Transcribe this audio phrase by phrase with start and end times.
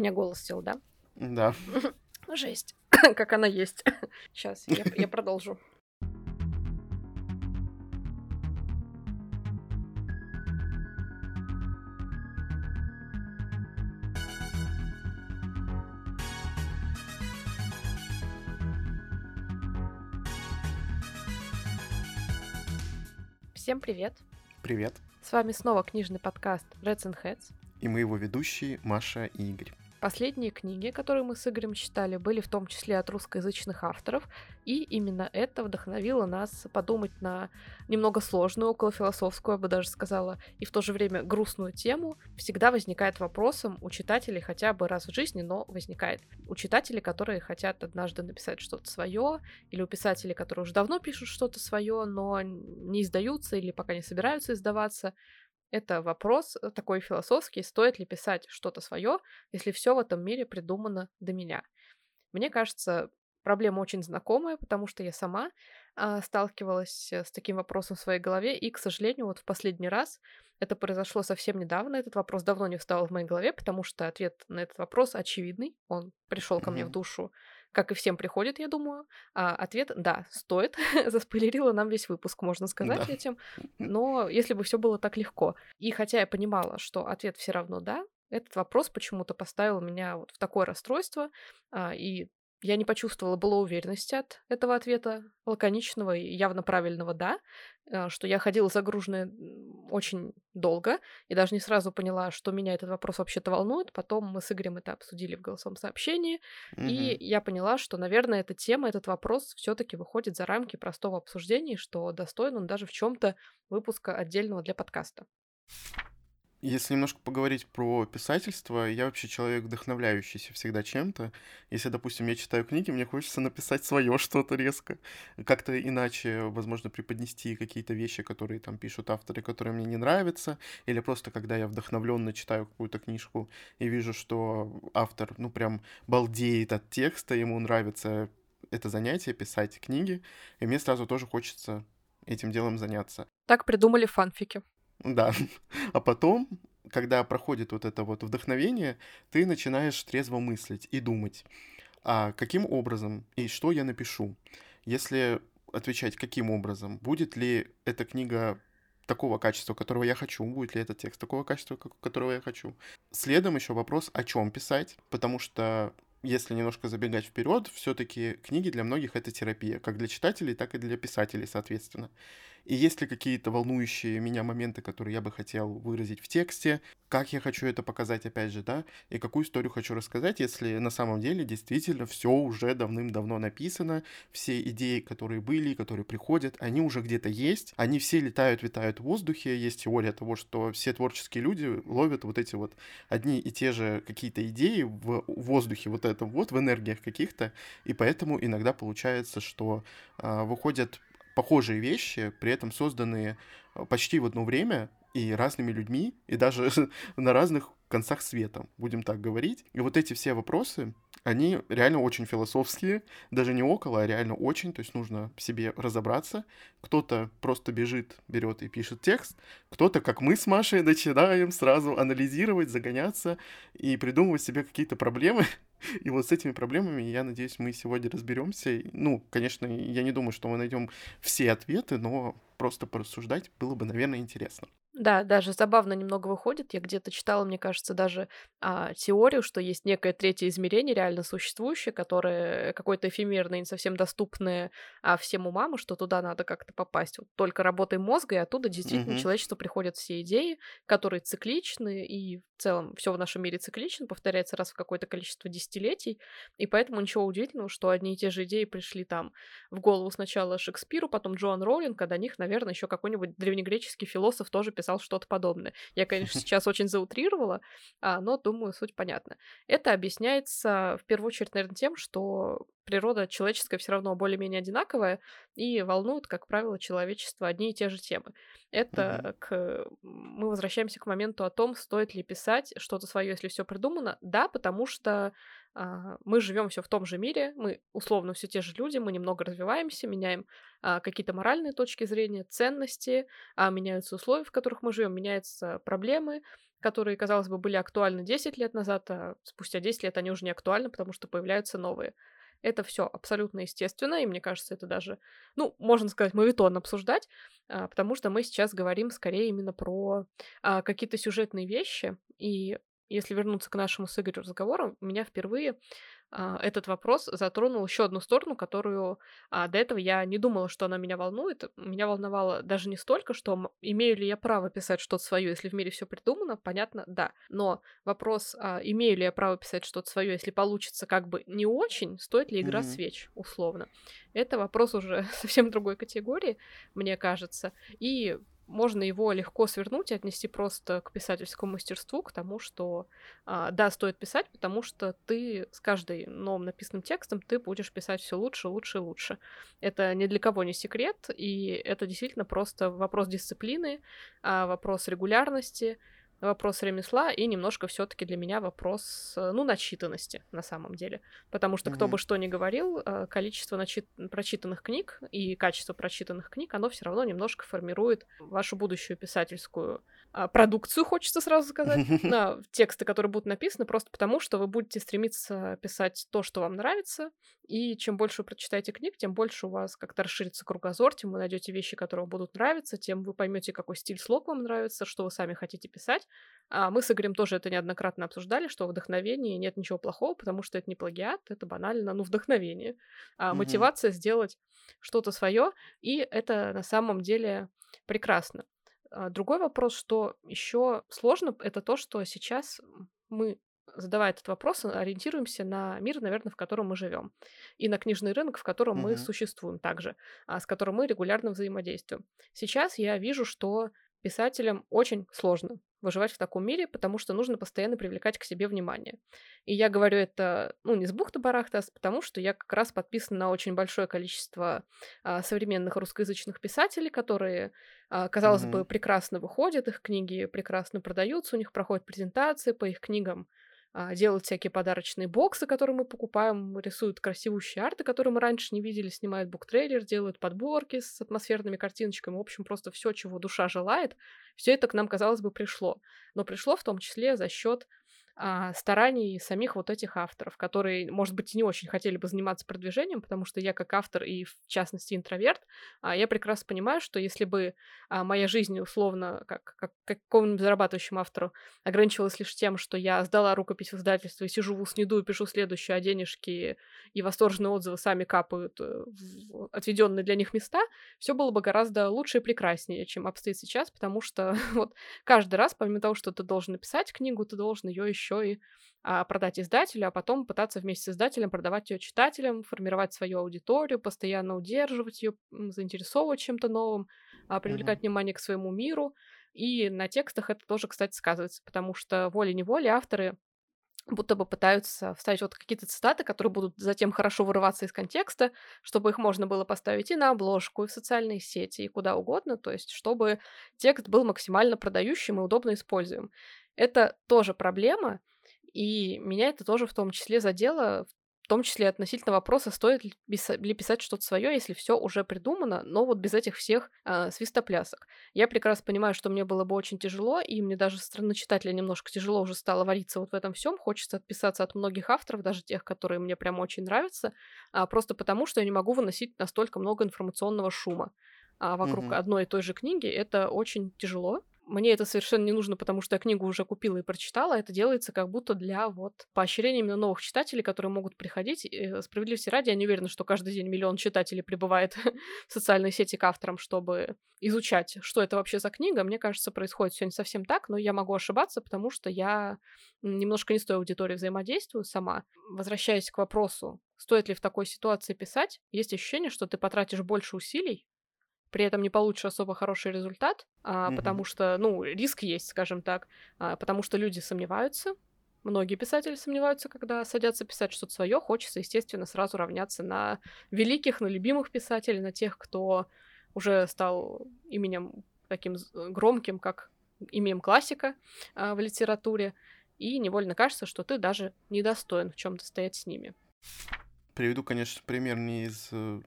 [0.00, 0.80] меня голос сел, да?
[1.14, 1.54] Да.
[2.34, 2.74] Жесть.
[2.90, 3.84] как она есть.
[4.32, 5.58] Сейчас, я, я продолжу.
[23.54, 24.14] Всем привет!
[24.62, 24.94] Привет!
[25.22, 27.52] С вами снова книжный подкаст Reds and Heads.
[27.80, 29.72] И мы его ведущие Маша и Игорь.
[30.00, 34.26] Последние книги, которые мы с Игорем читали, были в том числе от русскоязычных авторов,
[34.64, 37.50] и именно это вдохновило нас подумать на
[37.86, 42.16] немного сложную, околофилософскую, я бы даже сказала, и в то же время грустную тему.
[42.38, 46.22] Всегда возникает вопросом у читателей хотя бы раз в жизни, но возникает.
[46.48, 49.40] У читателей, которые хотят однажды написать что-то свое,
[49.70, 54.02] или у писателей, которые уже давно пишут что-то свое, но не издаются или пока не
[54.02, 55.12] собираются издаваться,
[55.70, 59.18] это вопрос э, такой философский, стоит ли писать что-то свое,
[59.52, 61.62] если все в этом мире придумано до меня.
[62.32, 63.10] Мне кажется,
[63.42, 65.50] проблема очень знакомая, потому что я сама
[65.96, 69.88] а, сталкивалась э, с таким вопросом в своей голове, и, к сожалению, вот в последний
[69.88, 70.20] раз
[70.58, 74.44] это произошло совсем недавно, этот вопрос давно не встал в моей голове, потому что ответ
[74.48, 77.32] на этот вопрос очевидный, он пришел ко мне в душу
[77.72, 79.06] как и всем приходит, я думаю.
[79.34, 80.76] А ответ— да, стоит.
[81.06, 83.12] Заспойлерила нам весь выпуск, можно сказать да.
[83.12, 83.38] этим.
[83.78, 85.54] Но если бы все было так легко.
[85.78, 90.30] И хотя я понимала, что ответ все равно да, этот вопрос почему-то поставил меня вот
[90.30, 91.30] в такое расстройство,
[91.70, 92.28] а, и
[92.62, 97.38] я не почувствовала было уверенности от этого ответа, лаконичного и явно правильного «да»,
[97.90, 99.30] э, что я ходила загруженная
[99.90, 103.92] очень долго и даже не сразу поняла, что меня этот вопрос вообще-то волнует.
[103.92, 106.40] Потом мы с Игорем это обсудили в голосовом сообщении,
[106.76, 106.88] mm-hmm.
[106.88, 111.76] и я поняла, что, наверное, эта тема, этот вопрос все-таки выходит за рамки простого обсуждения,
[111.76, 113.36] что достоин он даже в чем-то
[113.68, 115.26] выпуска отдельного для подкаста.
[116.62, 121.32] Если немножко поговорить про писательство, я вообще человек, вдохновляющийся всегда чем-то.
[121.70, 124.98] Если, допустим, я читаю книги, мне хочется написать свое что-то резко.
[125.46, 130.58] Как-то иначе, возможно, преподнести какие-то вещи, которые там пишут авторы, которые мне не нравятся.
[130.84, 136.74] Или просто, когда я вдохновленно читаю какую-то книжку и вижу, что автор, ну, прям балдеет
[136.74, 138.28] от текста, ему нравится
[138.70, 140.22] это занятие, писать книги.
[140.58, 141.86] И мне сразу тоже хочется
[142.26, 143.26] этим делом заняться.
[143.46, 144.62] Так придумали фанфики.
[145.04, 145.32] Да.
[145.92, 146.48] А потом,
[146.90, 148.98] когда проходит вот это вот вдохновение,
[149.30, 151.44] ты начинаешь трезво мыслить и думать,
[152.02, 154.36] а каким образом и что я напишу.
[154.84, 155.40] Если
[155.72, 158.60] отвечать, каким образом, будет ли эта книга
[159.06, 162.74] такого качества, которого я хочу, будет ли этот текст такого качества, которого я хочу.
[163.10, 168.84] Следом еще вопрос, о чем писать, потому что если немножко забегать вперед, все-таки книги для
[168.84, 172.10] многих это терапия, как для читателей, так и для писателей, соответственно.
[172.70, 177.32] И есть ли какие-то волнующие меня моменты, которые я бы хотел выразить в тексте, как
[177.32, 181.20] я хочу это показать, опять же, да, и какую историю хочу рассказать, если на самом
[181.20, 187.28] деле действительно все уже давным-давно написано, все идеи, которые были, которые приходят, они уже где-то
[187.28, 192.22] есть, они все летают, витают в воздухе, есть теория того, что все творческие люди ловят
[192.22, 192.76] вот эти вот
[193.08, 197.52] одни и те же какие-то идеи в воздухе, вот это вот, в энергиях каких-то,
[197.84, 199.82] и поэтому иногда получается, что
[200.18, 201.00] э, выходят
[201.34, 203.36] похожие вещи, при этом созданные
[203.74, 206.70] э, почти в одно время и разными людьми, и даже
[207.16, 209.64] на разных концах света, будем так говорить.
[209.72, 214.72] И вот эти все вопросы, они реально очень философские, даже не около, а реально очень,
[214.72, 216.44] то есть нужно себе разобраться.
[216.80, 219.36] Кто-то просто бежит, берет и пишет текст,
[219.70, 223.38] кто-то, как мы с Машей, начинаем сразу анализировать, загоняться
[223.74, 225.44] и придумывать себе какие-то проблемы,
[226.00, 228.82] И вот с этими проблемами, я надеюсь, мы сегодня разберемся.
[228.92, 233.84] Ну, конечно, я не думаю, что мы найдем все ответы, но просто порассуждать было бы,
[233.84, 234.68] наверное, интересно.
[234.92, 236.74] Да, даже забавно немного выходит.
[236.74, 238.28] Я где-то читала, мне кажется, даже
[238.60, 244.72] а, теорию, что есть некое третье измерение, реально существующее, которое какое-то эфемерное, не совсем доступное
[245.02, 247.18] а, всем умам, и что туда надо как-то попасть.
[247.18, 249.22] Вот только работой мозга, и оттуда действительно mm-hmm.
[249.22, 254.56] человечеству приходят все идеи, которые цикличны, и в целом все в нашем мире циклично, повторяется
[254.56, 256.18] раз в какое-то количество десятилетий,
[256.56, 259.32] и поэтому ничего удивительного, что одни и те же идеи пришли там
[259.70, 264.72] в голову сначала Шекспиру, потом Джоан Роулинг, когда них, наверное, еще какой-нибудь древнегреческий философ тоже
[264.80, 265.74] писал что-то подобное.
[265.94, 267.60] Я, конечно, сейчас очень заутрировала,
[268.00, 269.36] а, но думаю, суть понятна.
[269.66, 275.20] Это объясняется в первую очередь, наверное, тем, что природа человеческая все равно более-менее одинаковая,
[275.54, 278.32] и волнуют, как правило, человечество одни и те же темы.
[278.72, 279.34] Это Мгм.
[279.38, 279.86] к...
[280.02, 284.18] мы возвращаемся к моменту о том, стоит ли писать что-то свое, если все придумано.
[284.20, 285.32] Да, потому что
[285.74, 289.12] а, мы живем все в том же мире, мы условно все те же люди, мы
[289.12, 290.46] немного развиваемся, меняем
[290.82, 296.42] а, какие-то моральные точки зрения, ценности, а, меняются условия, в которых мы живем, меняются проблемы,
[296.80, 300.50] которые, казалось бы, были актуальны 10 лет назад, а спустя 10 лет они уже не
[300.50, 302.14] актуальны, потому что появляются новые.
[302.62, 305.18] Это все абсолютно естественно, и мне кажется, это даже,
[305.56, 307.28] ну, можно сказать, мовитон обсуждать,
[307.68, 310.26] а, потому что мы сейчас говорим скорее именно про
[310.62, 312.78] а, какие-то сюжетные вещи, и
[313.08, 315.78] если вернуться к нашему с Игорем разговору, меня впервые
[316.32, 319.18] этот вопрос затронул еще одну сторону, которую
[319.50, 321.64] а, до этого я не думала, что она меня волнует.
[321.76, 325.72] Меня волновало даже не столько, что имею ли я право писать что-то свое, если в
[325.72, 327.32] мире все придумано, понятно, да.
[327.48, 331.66] Но вопрос, а, имею ли я право писать что-то свое, если получится как бы не
[331.66, 332.88] очень, стоит ли игра Мгм.
[332.88, 333.88] свеч, условно.
[334.32, 336.58] Это вопрос уже совсем другой категории,
[336.94, 337.72] мне кажется.
[337.98, 338.38] И
[338.70, 343.06] можно его легко свернуть и отнести просто к писательскому мастерству, к тому, что
[343.44, 348.20] а, да, стоит писать, потому что ты с каждым новым написанным текстом ты будешь писать
[348.20, 349.38] все лучше, лучше и лучше.
[349.80, 354.00] Это ни для кого не секрет, и это действительно просто вопрос дисциплины,
[354.42, 355.98] а, вопрос регулярности,
[356.40, 361.20] вопрос ремесла и немножко все-таки для меня вопрос, э, ну, начитанности на самом деле.
[361.50, 362.12] Потому что кто Мгм.
[362.12, 367.04] бы что ни говорил, э, количество начит- прочитанных книг и качество прочитанных книг, оно все
[367.04, 370.02] равно немножко формирует вашу будущую писательскую
[370.32, 375.00] а, продукцию, хочется сразу сказать, на тексты, которые будут написаны, просто потому, что вы будете
[375.00, 377.30] стремиться писать то, что вам нравится,
[377.66, 381.38] и чем больше вы прочитаете книг, тем больше у вас как-то расширится кругозор, тем вы
[381.38, 385.24] найдете вещи, которые вам будут нравиться, тем вы поймете, какой стиль слог вам нравится, что
[385.24, 386.28] вы сами хотите писать.
[386.68, 390.62] А мы с Игорем тоже это неоднократно обсуждали, что в вдохновении нет ничего плохого, потому
[390.62, 392.96] что это не плагиат, это банально, ну, вдохновение.
[393.38, 393.86] А Мгм.
[393.94, 394.56] мотивация сделать
[395.00, 397.68] что-то свое, и это на самом деле
[398.06, 398.64] прекрасно.
[399.10, 402.80] А, Другой вопрос, что еще сложно, это то, что сейчас
[403.28, 403.58] мы,
[403.96, 407.32] задавая этот вопрос, ориентируемся на мир, наверное, в котором мы живем,
[407.78, 409.16] и на книжный рынок, в котором мы Мгм.
[409.16, 410.16] существуем также,
[410.46, 412.24] а, с которым мы регулярно взаимодействуем.
[412.52, 413.90] Сейчас я вижу, что
[414.22, 419.18] писателям очень сложно выживать в таком мире, потому что нужно постоянно привлекать к себе внимание.
[419.66, 423.40] И я говорю это, ну, не с бухты-барахта, а потому что я как раз подписана
[423.40, 424.84] на очень большое количество
[425.22, 427.72] а, современных русскоязычных писателей, которые,
[428.08, 428.86] а, казалось бы, Мгм.
[428.86, 433.46] прекрасно выходят, их книги прекрасно продаются, у них проходят презентации по их книгам,
[434.14, 439.08] делают всякие подарочные боксы, которые мы покупаем, рисуют красивущие арты, которые мы раньше не видели,
[439.08, 442.36] снимают буктрейлер, делают подборки с атмосферными картиночками.
[442.36, 444.16] В общем, просто все, чего душа желает,
[444.56, 446.00] все это к нам, казалось бы, пришло.
[446.34, 447.86] Но пришло в том числе за счет
[448.42, 453.20] а, стараний самих вот этих авторов, которые, может быть, не очень хотели бы заниматься продвижением,
[453.20, 455.60] потому что я как автор и, в частности, интроверт,
[456.00, 457.74] а, я прекрасно понимаю, что если бы
[458.08, 461.52] а, моя жизнь, условно, как, как какому-нибудь зарабатывающему автору,
[461.84, 465.44] ограничивалась лишь тем, что я сдала рукопись в издательство и сижу в снеду и пишу
[465.44, 466.78] следующую, а денежки
[467.12, 469.04] и восторженные отзывы сами капают э,
[469.50, 470.80] в отведенные для них места,
[471.18, 474.94] все было бы гораздо лучше и прекраснее, чем обстоит сейчас, потому что вот
[475.24, 478.58] каждый раз, помимо того, что ты должен написать книгу, ты должен ее еще и
[479.02, 483.98] а, продать издателю, а потом пытаться вместе с издателем продавать ее читателям, формировать свою аудиторию,
[484.00, 487.06] постоянно удерживать ее, заинтересовывать чем-то новым,
[487.48, 488.02] а, привлекать Мгм.
[488.02, 489.14] внимание к своему миру.
[489.52, 493.38] И на текстах это тоже, кстати, сказывается, потому что волей-неволей авторы
[494.06, 498.50] будто бы пытаются вставить вот какие-то цитаты, которые будут затем хорошо вырываться из контекста,
[498.82, 502.56] чтобы их можно было поставить и на обложку, и в социальные сети, и куда угодно,
[502.56, 503.38] то есть чтобы
[503.76, 506.30] текст был максимально продающим и удобно используем.
[506.76, 508.20] Это тоже проблема,
[508.72, 511.06] и меня это тоже в том числе задело,
[511.42, 515.24] в том числе относительно вопроса, стоит ли писа- ли писать что-то свое, если все уже
[515.24, 518.06] придумано, но вот без этих всех а, свистоплясок.
[518.34, 521.72] Я прекрасно понимаю, что мне было бы очень тяжело, и мне даже со стороны читателя
[521.72, 523.76] немножко тяжело уже стало вариться вот в этом всем.
[523.78, 527.32] Хочется отписаться от многих авторов, даже тех, которые мне прям очень нравятся,
[527.72, 531.12] а, просто потому, что я не могу выносить настолько много информационного шума
[531.58, 532.12] а, вокруг Мгм.
[532.12, 533.06] одной и той же книги.
[533.08, 534.42] Это очень тяжело.
[534.70, 537.58] Мне это совершенно не нужно, потому что я книгу уже купила и прочитала.
[537.58, 541.64] Это делается как будто для вот поощрения именно новых читателей, которые могут приходить.
[541.64, 544.94] И, э, Справедливости ради, я не уверена, что каждый день миллион читателей прибывает
[545.48, 549.02] в социальные сети к авторам, чтобы изучать, что это вообще за книга.
[549.02, 552.58] Мне кажется, происходит все не совсем так, но я могу ошибаться, потому что я
[553.02, 555.24] немножко не с той аудиторией взаимодействую сама.
[555.50, 560.36] Возвращаясь к вопросу, стоит ли в такой ситуации писать, есть ощущение, что ты потратишь больше
[560.36, 560.86] усилий,
[561.50, 563.96] при этом не получишь особо хороший результат, а, Мгм.
[563.96, 567.94] потому что, ну, риск есть, скажем так, а, потому что люди сомневаются,
[568.42, 573.18] многие писатели сомневаются, когда садятся писать что-то свое, хочется, естественно, сразу равняться на
[573.50, 575.86] великих, на любимых писателей, на тех, кто
[576.34, 579.70] уже стал именем таким громким, как
[580.10, 580.94] именем классика
[581.34, 582.34] э, в литературе,
[582.78, 586.14] и невольно кажется, что ты даже недостоин в чем-то стоять с ними.
[587.14, 589.00] Приведу, конечно, пример не из э,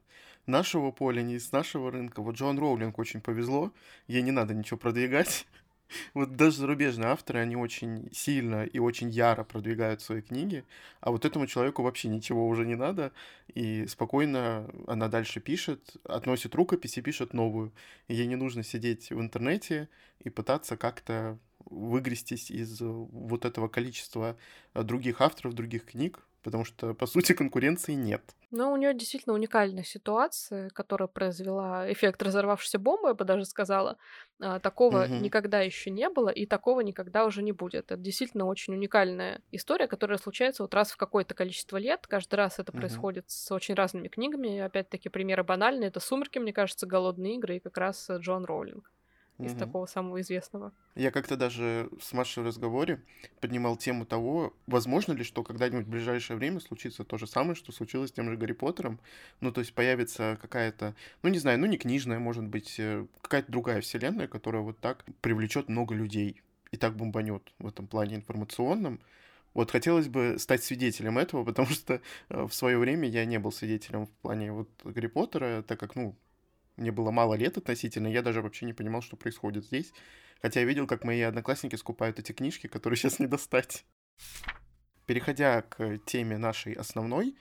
[0.45, 2.21] нашего поля, не из нашего рынка.
[2.21, 3.71] Вот Джоан Роулинг очень повезло,
[4.07, 5.45] ей не надо ничего продвигать.
[6.15, 10.63] Вот даже зарубежные авторы, они очень сильно и очень яро продвигают свои книги,
[11.01, 13.12] а вот этому человеку вообще ничего уже не надо,
[13.53, 17.71] и спокойно она дальше пишет, относит рукопись и пишет новую.
[18.07, 19.88] Ей не нужно сидеть в интернете
[20.23, 24.35] и пытаться как-то выгрестись из вот этого количества
[24.73, 28.21] других авторов, других книг, потому что, по сути, конкуренции нет.
[28.51, 33.97] Но у нее действительно уникальная ситуация, которая произвела эффект разорвавшейся бомбы, я бы даже сказала.
[34.39, 35.15] А, такого угу.
[35.15, 37.91] никогда еще не было, и такого никогда уже не будет.
[37.91, 42.05] Это действительно очень уникальная история, которая случается вот раз в какое-то количество лет.
[42.07, 42.79] Каждый раз это угу.
[42.79, 44.59] происходит с очень разными книгами.
[44.59, 45.88] Опять-таки, примеры банальные.
[45.88, 48.91] Это «Сумерки», мне кажется, «Голодные игры» и как раз Джон Роулинг
[49.45, 49.59] из угу.
[49.59, 50.71] такого самого известного.
[50.95, 53.03] Я как-то даже с Машей в разговоре
[53.41, 57.71] поднимал тему того, возможно ли, что когда-нибудь в ближайшее время случится то же самое, что
[57.71, 59.00] случилось с тем же Гарри Поттером.
[59.41, 63.51] Ну, то есть появится какая-то, ну, не знаю, ну, не книжная, может быть, э, какая-то
[63.51, 69.00] другая вселенная, которая вот так привлечет много людей и так бомбанет в этом плане информационном.
[69.53, 73.51] Вот хотелось бы стать свидетелем этого, потому что э, в свое время я не был
[73.51, 76.15] свидетелем в плане вот Гарри Поттера, так как, ну,
[76.77, 79.94] мне было мало лет относительно, я даже вообще не понимал, что происходит здесь.
[80.42, 83.86] Хотя я видел, как мои одноклассники скупают эти книжки, которые сейчас не достать.
[85.06, 87.36] Переходя к теме нашей основной,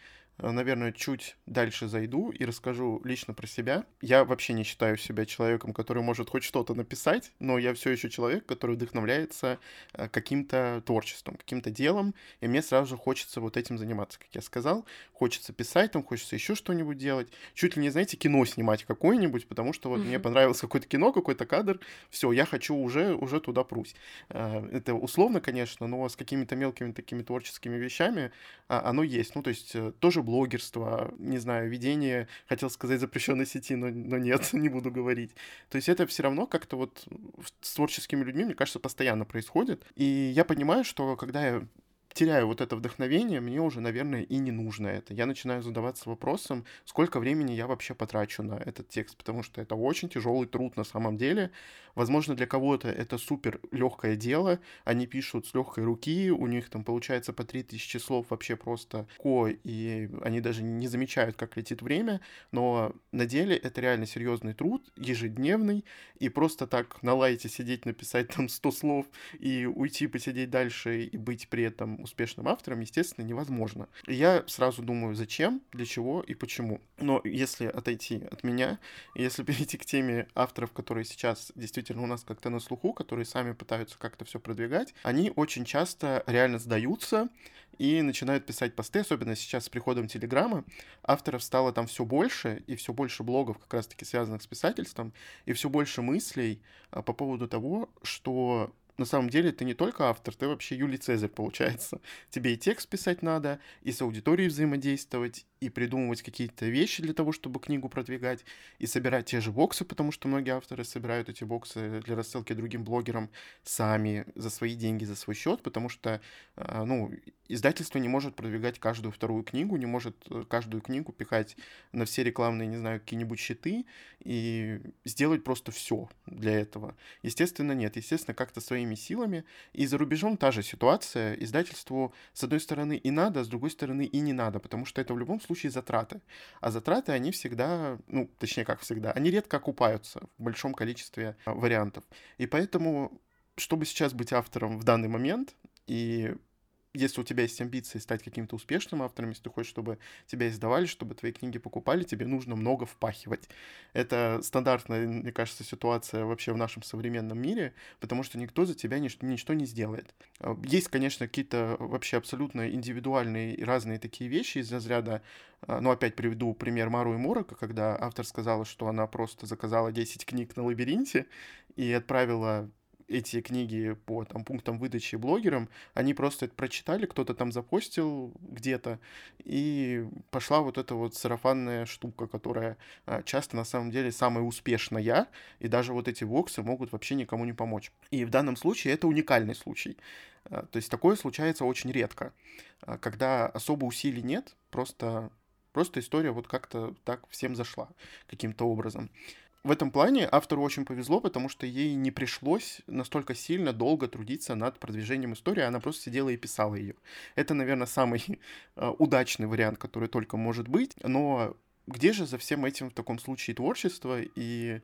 [0.51, 3.85] наверное, чуть дальше зайду и расскажу лично про себя.
[4.01, 8.11] Я вообще не считаю себя человеком, который может хоть что-то написать, но я все еще
[8.11, 9.61] человек, который вдохновляется
[9.93, 14.41] э, каким-то творчеством, каким-то делом, и мне сразу же хочется вот этим заниматься, как я
[14.41, 14.85] сказал.
[15.13, 17.29] Хочется писать, там хочется еще что-нибудь делать.
[17.55, 20.05] Чуть ли не, знаете, кино снимать какое-нибудь, потому что вот mm-hmm.
[20.07, 21.79] мне понравилось какое-то кино, какой-то кадр,
[22.11, 23.95] все, я хочу уже, уже туда прусь.
[24.31, 28.33] Э, это условно, конечно, но с какими-то мелкими такими творческими вещами
[28.69, 29.35] а, оно есть.
[29.35, 34.49] Ну, то есть тоже блогерство, не знаю, ведение, хотел сказать запрещенной сети, но, но нет,
[34.55, 35.31] не буду говорить.
[35.69, 37.05] То есть это все равно как-то вот
[37.61, 39.85] с творческими людьми, мне кажется, постоянно происходит.
[39.95, 41.67] И я понимаю, что когда я
[42.15, 45.15] теряю вот это вдохновение, мне уже, наверное, и не нужно это.
[45.15, 49.75] Я начинаю задаваться вопросом, сколько времени я вообще потрачу на этот текст, потому что это
[49.75, 51.51] очень тяжелый труд на самом деле.
[51.95, 56.85] Возможно, для кого-то это супер легкое дело, они пишут с легкой руки, у них там
[56.85, 62.21] получается по 3000 слов вообще просто ко, и они даже не замечают, как летит время,
[62.51, 65.85] но на деле это реально серьезный труд, ежедневный,
[66.19, 69.07] и просто так на лайте сидеть, написать там 100 слов
[69.39, 73.89] и уйти посидеть дальше и быть при этом успешным автором, естественно, невозможно.
[74.07, 76.81] И я сразу думаю, зачем, для чего и почему.
[76.99, 78.79] Но если отойти от меня,
[79.15, 83.53] если перейти к теме авторов, которые сейчас действительно у нас как-то на слуху, которые сами
[83.53, 87.29] пытаются как-то все продвигать, они очень часто реально сдаются
[87.79, 90.65] и начинают писать посты, особенно сейчас с приходом Телеграма.
[91.03, 95.13] Авторов стало там все больше, и все больше блогов, как раз-таки связанных с писательством,
[95.47, 100.09] и все больше мыслей а, по поводу того, что на самом деле ты не только
[100.09, 102.01] автор, ты вообще Юлий Цезарь, получается.
[102.31, 107.31] Тебе и текст писать надо, и с аудиторией взаимодействовать, и придумывать какие-то вещи для того,
[107.33, 108.45] чтобы книгу продвигать,
[108.79, 112.83] и собирать те же боксы, потому что многие авторы собирают эти боксы для рассылки другим
[112.83, 113.31] блогерам
[113.63, 116.21] сами за свои деньги, за свой счет, потому что,
[116.57, 117.13] а, ну,
[117.49, 121.57] издательство не может продвигать каждую вторую книгу, не может э, каждую книгу пихать
[121.93, 123.85] на все рекламные, не знаю, какие-нибудь щиты
[124.25, 126.97] и сделать просто все для этого.
[127.23, 127.97] Естественно, нет.
[127.97, 129.45] Естественно, как-то своими силами.
[129.73, 131.35] И за рубежом та же ситуация.
[131.35, 135.01] Издательству, с одной стороны, и надо, а с другой стороны, и не надо, потому что
[135.01, 136.21] это в любом случае затраты.
[136.61, 141.55] А затраты, они всегда, ну, точнее, как всегда, они редко окупаются в большом количестве а,
[141.55, 142.05] вариантов.
[142.39, 143.21] И поэтому,
[143.57, 145.55] чтобы сейчас быть автором в данный момент
[145.87, 146.35] и
[146.95, 150.87] если у тебя есть амбиции стать каким-то успешным автором, если ты хочешь, чтобы тебя издавали,
[150.87, 153.49] чтобы твои книги покупали, тебе нужно много впахивать.
[153.95, 158.99] Это стандартная, мне кажется, ситуация вообще в нашем современном мире, потому что никто за тебя
[158.99, 160.15] нич- ничто не сделает.
[160.41, 165.23] А, есть, конечно, какие-то вообще абсолютно индивидуальные и разные такие вещи из разряда,
[165.63, 169.93] а, ну, опять приведу пример Мару и Морока, когда автор сказала, что она просто заказала
[169.93, 171.27] 10 книг на лабиринте
[171.77, 172.71] и отправила
[173.13, 178.99] эти книги по там, пунктам выдачи блогерам, они просто это прочитали, кто-то там запостил где-то,
[179.45, 182.77] и пошла вот эта вот сарафанная штука, которая
[183.07, 185.29] а, часто на самом деле самая успешная,
[185.61, 187.93] и даже вот эти боксы могут вообще никому не помочь.
[188.11, 189.97] И в данном случае это уникальный случай.
[190.45, 192.33] А, то есть такое случается очень редко,
[192.81, 195.31] а, когда особо усилий нет, просто,
[195.73, 197.89] просто история вот как-то так всем зашла
[198.27, 199.11] каким-то образом
[199.65, 204.55] в этом плане автору очень повезло, потому что ей не пришлось настолько сильно долго трудиться
[204.55, 206.95] над продвижением истории, она просто сидела и писала ее.
[207.37, 208.41] Это, наверное, самый
[208.77, 213.19] э, удачный вариант, который только может быть, но где же за всем этим в таком
[213.19, 214.81] случае творчество и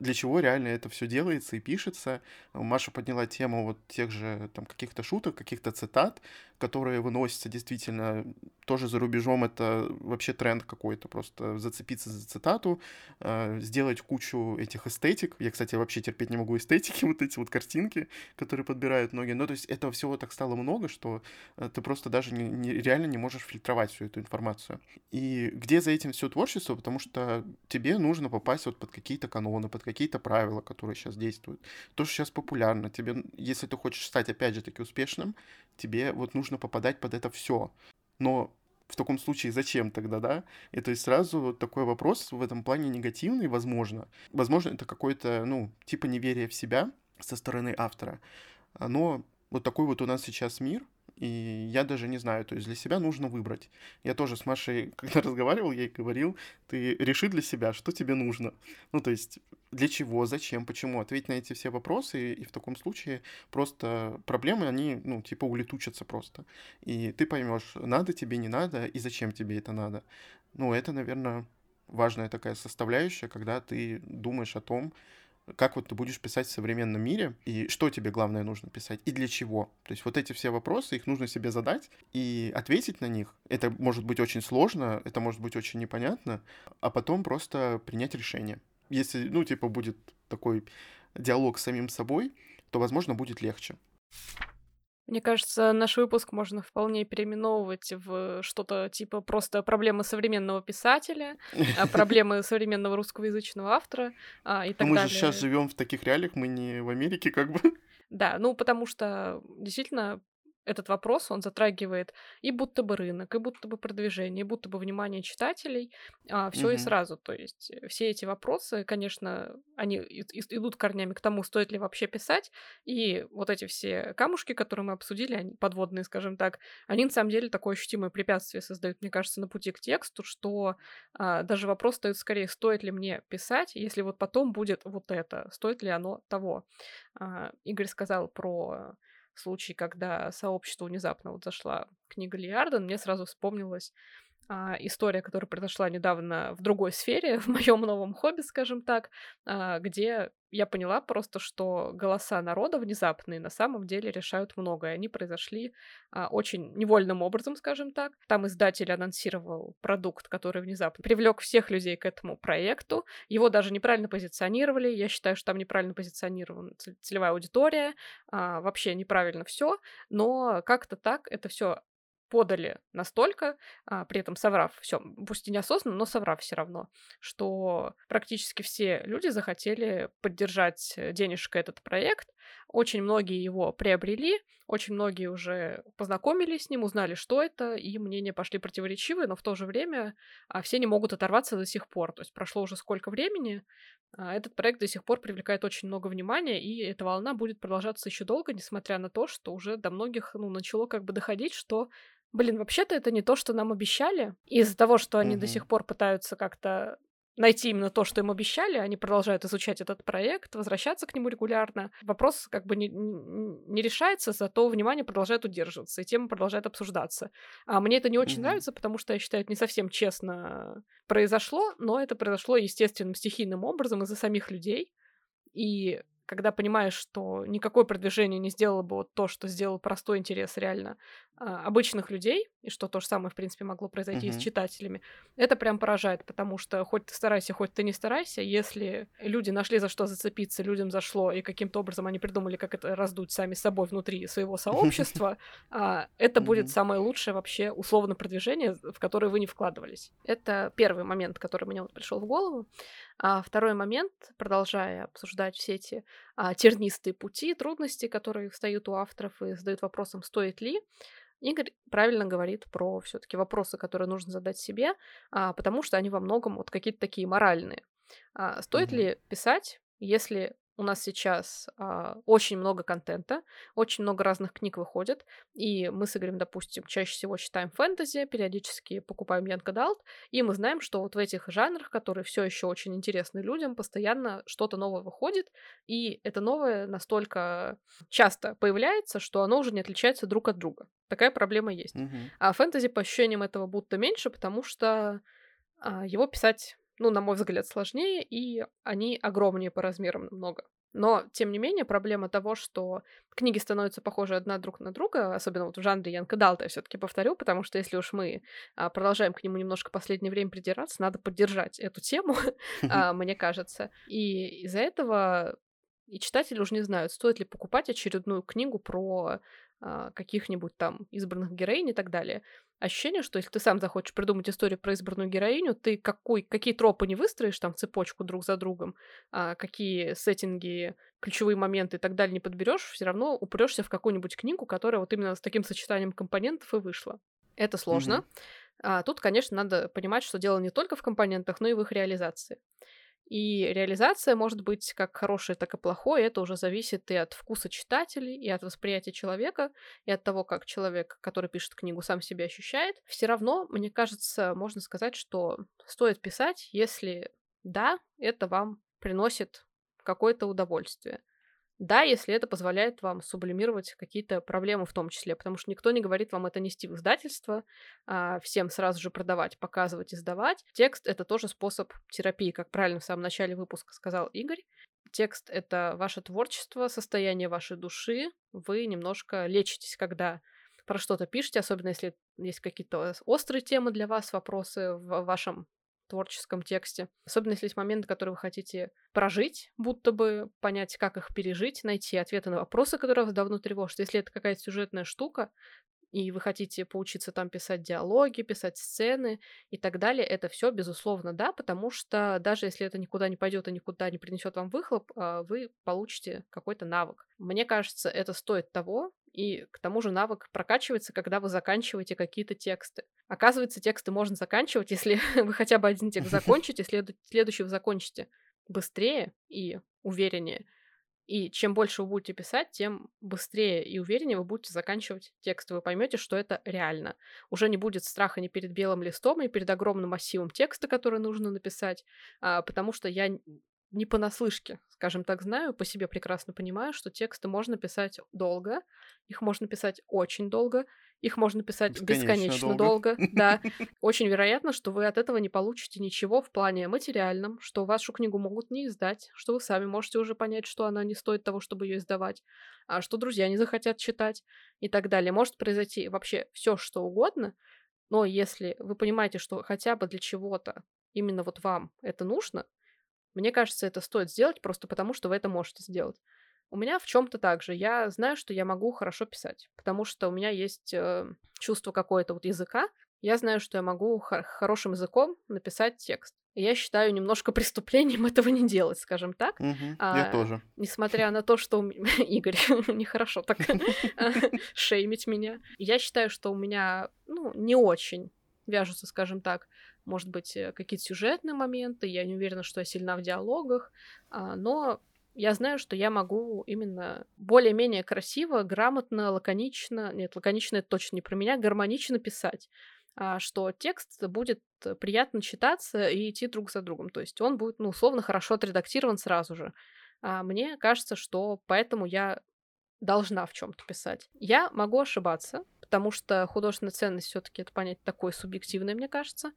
[0.00, 2.22] для чего реально это все делается и пишется.
[2.52, 6.22] Маша подняла тему вот тех же там каких-то шуток, каких-то цитат,
[6.58, 8.24] которые выносятся действительно
[8.64, 9.44] тоже за рубежом.
[9.44, 12.80] Это вообще тренд какой-то, просто зацепиться за цитату,
[13.20, 15.36] э, сделать кучу этих эстетик.
[15.38, 19.34] Я, кстати, вообще терпеть не могу эстетики, вот эти вот картинки, которые подбирают многие.
[19.34, 21.22] Ну, то есть этого всего так стало много, что
[21.56, 24.80] э, ты просто даже не, не, реально не можешь фильтровать всю эту информацию.
[25.10, 26.74] И где за этим все творчество?
[26.74, 31.60] Потому что тебе нужно попасть вот под какие-то каноны, под какие-то правила, которые сейчас действуют.
[31.96, 32.90] То, что сейчас популярно.
[32.90, 35.34] Тебе, если ты хочешь стать, опять же таки, успешным,
[35.76, 37.72] тебе вот нужно попадать под это все.
[38.20, 38.54] Но
[38.86, 40.44] в таком случае зачем тогда, да?
[40.70, 44.06] И то есть сразу такой вопрос в этом плане негативный, возможно.
[44.32, 48.20] Возможно, это какой-то, ну, типа неверия в себя со стороны автора.
[48.78, 50.84] Но вот такой вот у нас сейчас мир,
[51.16, 51.26] и
[51.72, 53.70] я даже не знаю, то есть для себя нужно выбрать.
[54.02, 58.14] Я тоже с Машей, когда разговаривал, я ей говорил, ты реши для себя, что тебе
[58.14, 58.52] нужно.
[58.92, 59.38] Ну, то есть
[59.74, 61.00] для чего, зачем, почему.
[61.00, 66.04] Ответь на эти все вопросы, и в таком случае просто проблемы, они, ну, типа улетучатся
[66.04, 66.44] просто.
[66.82, 70.02] И ты поймешь, надо тебе, не надо, и зачем тебе это надо.
[70.54, 71.44] Ну, это, наверное,
[71.88, 74.92] важная такая составляющая, когда ты думаешь о том,
[75.56, 79.12] как вот ты будешь писать в современном мире, и что тебе главное нужно писать, и
[79.12, 79.70] для чего.
[79.82, 83.34] То есть вот эти все вопросы, их нужно себе задать и ответить на них.
[83.48, 86.40] Это может быть очень сложно, это может быть очень непонятно,
[86.80, 88.58] а потом просто принять решение.
[88.94, 89.96] Если, ну, типа, будет
[90.28, 90.64] такой
[91.14, 92.32] диалог с самим собой,
[92.70, 93.76] то, возможно, будет легче.
[95.06, 101.36] Мне кажется, наш выпуск можно вполне переименовывать в что-то типа просто проблемы современного писателя,
[101.78, 104.12] а, проблемы современного русскоязычного автора
[104.44, 105.04] а, и так мы далее.
[105.04, 107.60] Мы же сейчас живем в таких реалиях, мы не в Америке, как бы.
[108.08, 110.20] Да, ну потому что действительно
[110.64, 114.78] этот вопрос, он затрагивает и будто бы рынок, и будто бы продвижение, и будто бы
[114.78, 115.92] внимание читателей,
[116.30, 116.74] а, все угу.
[116.74, 117.16] и сразу.
[117.16, 122.06] То есть э, все эти вопросы, конечно, они идут корнями к тому, стоит ли вообще
[122.06, 122.50] писать,
[122.84, 127.30] и вот эти все камушки, которые мы обсудили, они подводные, скажем так, они на самом
[127.30, 130.76] деле такое ощутимое препятствие создают, мне кажется, на пути к тексту, что
[131.14, 135.48] а, даже вопрос стоит скорее, стоит ли мне писать, если вот потом будет вот это,
[135.52, 136.66] стоит ли оно того.
[137.18, 138.96] А, Игорь сказал про
[139.38, 143.92] случай, когда сообщество внезапно вот зашла книга Лиарден, мне сразу вспомнилась
[144.48, 149.10] а, история, которая произошла недавно в другой сфере, в моем новом хобби, скажем так,
[149.46, 154.94] а, где я поняла просто, что голоса народа внезапные на самом деле решают многое.
[154.94, 155.74] Они произошли
[156.12, 158.12] а, очень невольным образом, скажем так.
[158.28, 163.04] Там издатель анонсировал продукт, который внезапно привлек всех людей к этому проекту.
[163.28, 164.88] Его даже неправильно позиционировали.
[164.88, 167.94] Я считаю, что там неправильно позиционирована целевая аудитория.
[168.30, 169.78] А, вообще неправильно все.
[170.08, 171.80] Но как-то так это все
[172.34, 176.88] подали настолько, а, при этом соврав все, пусть и неосознанно, но соврав все равно,
[177.20, 182.28] что практически все люди захотели поддержать денежкой этот проект.
[182.66, 188.32] Очень многие его приобрели, очень многие уже познакомились с ним, узнали, что это, и мнения
[188.32, 190.16] пошли противоречивые, но в то же время
[190.48, 192.12] а, все не могут оторваться до сих пор.
[192.12, 193.62] То есть прошло уже сколько времени,
[194.16, 198.08] а, этот проект до сих пор привлекает очень много внимания, и эта волна будет продолжаться
[198.08, 201.88] еще долго, несмотря на то, что уже до многих ну, начало как бы доходить, что
[202.34, 204.34] блин, вообще-то это не то, что нам обещали.
[204.44, 205.38] Из-за того, что они mm-hmm.
[205.38, 206.98] до сих пор пытаются как-то
[207.36, 211.90] найти именно то, что им обещали, они продолжают изучать этот проект, возвращаться к нему регулярно.
[212.02, 217.30] Вопрос как бы не, не решается, зато внимание продолжает удерживаться, и тема продолжает обсуждаться.
[217.66, 218.42] А мне это не очень mm-hmm.
[218.42, 223.64] нравится, потому что я считаю, это не совсем честно произошло, но это произошло естественным стихийным
[223.64, 224.92] образом из-за самих людей.
[225.52, 230.56] И когда понимаешь, что никакое продвижение не сделало бы вот то, что сделал простой интерес
[230.56, 230.96] реально
[231.36, 234.38] а, обычных людей, и что то же самое, в принципе, могло произойти uh-huh.
[234.38, 235.02] с читателями,
[235.36, 239.78] это прям поражает, потому что хоть ты старайся, хоть ты не старайся, если люди нашли
[239.78, 243.86] за что зацепиться, людям зашло, и каким-то образом они придумали, как это раздуть сами собой
[243.88, 245.36] внутри своего сообщества,
[245.70, 250.12] а, это будет самое лучшее вообще условно продвижение, в которое вы не вкладывались.
[250.24, 252.66] Это первый момент, который мне вот пришел в голову.
[253.18, 256.04] А второй момент, продолжая обсуждать все эти
[256.36, 260.80] а, тернистые пути, трудности, которые встают у авторов и задают вопросом, стоит ли,
[261.40, 264.94] Игорь правильно говорит про все-таки вопросы, которые нужно задать себе,
[265.30, 267.82] а, потому что они во многом вот какие-то такие моральные.
[268.34, 268.96] А, стоит mm-hmm.
[268.96, 273.42] ли писать, если у нас сейчас а, очень много контента,
[273.74, 279.00] очень много разных книг выходит, и мы с Игорем, допустим, чаще всего читаем фэнтези, периодически
[279.00, 279.98] покупаем Young Adult,
[280.30, 284.42] и мы знаем, что вот в этих жанрах, которые все еще очень интересны людям, постоянно
[284.46, 285.50] что-то новое выходит,
[285.86, 290.86] и это новое настолько часто появляется, что оно уже не отличается друг от друга.
[291.08, 291.96] Такая проблема есть.
[291.96, 292.30] Mm-hmm.
[292.38, 295.20] А фэнтези по ощущениям этого будто меньше, потому что
[295.78, 300.64] а, его писать ну, на мой взгляд, сложнее, и они огромнее по размерам намного.
[300.94, 303.02] Но, тем не менее, проблема того, что
[303.34, 306.82] книги становятся похожи одна друг на друга, особенно вот в жанре Янка Далта, я все
[306.82, 308.42] таки повторю, потому что если уж мы
[308.76, 312.36] а, продолжаем к нему немножко последнее время придираться, надо поддержать эту тему,
[312.88, 313.90] а, мне кажется.
[314.06, 315.58] И из-за этого
[316.06, 319.40] и читатели уже не знают, стоит ли покупать очередную книгу про
[319.80, 322.42] а, каких-нибудь там избранных героинь и так далее.
[322.80, 327.06] Ощущение, что если ты сам захочешь придумать историю про избранную героиню, ты какой, какие тропы
[327.06, 328.94] не выстроишь там цепочку друг за другом,
[329.30, 334.36] а какие сеттинги, ключевые моменты и так далее не подберешь, все равно упрешься в какую-нибудь
[334.36, 337.20] книгу, которая вот именно с таким сочетанием компонентов и вышла.
[337.56, 338.12] Это сложно.
[338.14, 338.42] Mm-hmm.
[338.82, 341.92] А, тут, конечно, надо понимать, что дело не только в компонентах, но и в их
[341.92, 342.58] реализации.
[343.26, 346.22] И реализация может быть как хорошая, так и плохой.
[346.22, 349.70] Это уже зависит и от вкуса читателей, и от восприятия человека,
[350.04, 352.96] и от того, как человек, который пишет книгу, сам себя ощущает.
[353.06, 357.30] Все равно, мне кажется, можно сказать, что стоит писать, если
[357.62, 359.66] да, это вам приносит
[360.02, 361.22] какое-то удовольствие.
[361.84, 366.00] Да, если это позволяет вам сублимировать какие-то проблемы в том числе, потому что никто не
[366.00, 367.62] говорит вам это нести в издательство,
[368.06, 370.64] а всем сразу же продавать, показывать, издавать.
[370.72, 374.62] Текст— это тоже способ терапии, как правильно в самом начале выпуска сказал Игорь.
[375.12, 378.30] Текст— это ваше творчество, состояние вашей души.
[378.54, 380.40] Вы немножко лечитесь, когда
[380.86, 385.66] про что-то пишете, особенно если есть какие-то острые темы для вас, вопросы в вашем
[386.08, 387.08] творческом тексте.
[387.24, 392.16] Особенно если есть моменты, которые вы хотите прожить, будто бы понять, как их пережить, найти
[392.16, 393.98] ответы на вопросы, которые вас давно тревожат.
[394.00, 395.50] Если это какая-то сюжетная штука,
[396.14, 399.40] и вы хотите поучиться там писать диалоги, писать сцены
[399.70, 403.66] и так далее, это все безусловно да, потому что даже если это никуда не пойдет
[403.66, 407.26] и никуда не принесет вам выхлоп, а, вы получите какой-то навык.
[407.38, 412.54] Мне кажется, это стоит того, и к тому же навык прокачивается, когда вы заканчиваете какие-то
[412.54, 413.02] тексты.
[413.26, 418.28] Оказывается, тексты можно заканчивать, если вы хотя бы один текст закончите, следующий вы закончите
[418.68, 420.64] быстрее и увереннее.
[421.26, 425.70] И чем больше вы будете писать, тем быстрее и увереннее вы будете заканчивать текст.
[425.70, 427.16] Вы поймете, что это реально.
[427.50, 431.50] Уже не будет страха ни перед белым листом, ни перед огромным массивом текста, который нужно
[431.50, 432.04] написать,
[432.40, 433.30] а, потому что я
[433.90, 438.80] не понаслышке, скажем так, знаю, по себе прекрасно понимаю, что тексты можно писать долго,
[439.28, 440.84] их можно писать очень долго,
[441.20, 443.16] их можно писать бесконечно, бесконечно долго.
[443.16, 443.28] долго.
[443.32, 443.60] Да.
[444.00, 448.38] Очень вероятно, что вы от этого не получите ничего в плане материальном, что вашу книгу
[448.38, 451.86] могут не издать, что вы сами можете уже понять, что она не стоит того, чтобы
[451.86, 452.42] ее издавать,
[452.86, 454.44] а что друзья не захотят читать
[454.80, 455.32] и так далее.
[455.32, 457.54] Может произойти вообще все, что угодно,
[458.10, 460.82] но если вы понимаете, что хотя бы для чего-то
[461.14, 462.66] именно вот вам это нужно,
[463.34, 466.20] мне кажется, это стоит сделать просто потому, что вы это можете сделать.
[466.70, 467.74] У меня в чем-то так же.
[467.74, 471.26] Я знаю, что я могу хорошо писать, потому что у меня есть э,
[471.58, 472.88] чувство какое-то вот языка.
[473.20, 476.34] Я знаю, что я могу хор- хорошим языком написать текст.
[476.54, 479.60] И я считаю немножко преступлением этого не делать, скажем так.
[479.60, 480.62] Угу, а, я тоже.
[480.76, 481.88] Несмотря на то, что...
[482.18, 482.56] Игорь,
[482.88, 483.58] нехорошо так
[484.74, 485.60] шеймить меня.
[485.78, 488.30] Я считаю, что у меня, ну, не очень
[488.66, 489.68] вяжутся, скажем так,
[490.04, 493.92] может быть, э, какие-то сюжетные моменты, я не уверена, что я сильна в диалогах,
[494.30, 495.00] а, но
[495.34, 501.22] я знаю, что я могу именно более-менее красиво, грамотно, лаконично, нет, лаконично это точно не
[501.22, 502.70] про меня, гармонично писать,
[503.16, 504.60] а, что текст будет
[505.00, 509.18] приятно читаться и идти друг за другом, то есть он будет, ну, условно, хорошо отредактирован
[509.18, 509.72] сразу же.
[510.22, 512.40] А мне кажется, что поэтому я
[513.00, 514.30] должна в чем-то писать.
[514.34, 519.52] Я могу ошибаться, потому что художественная ценность все-таки это понять такое субъективное, мне кажется.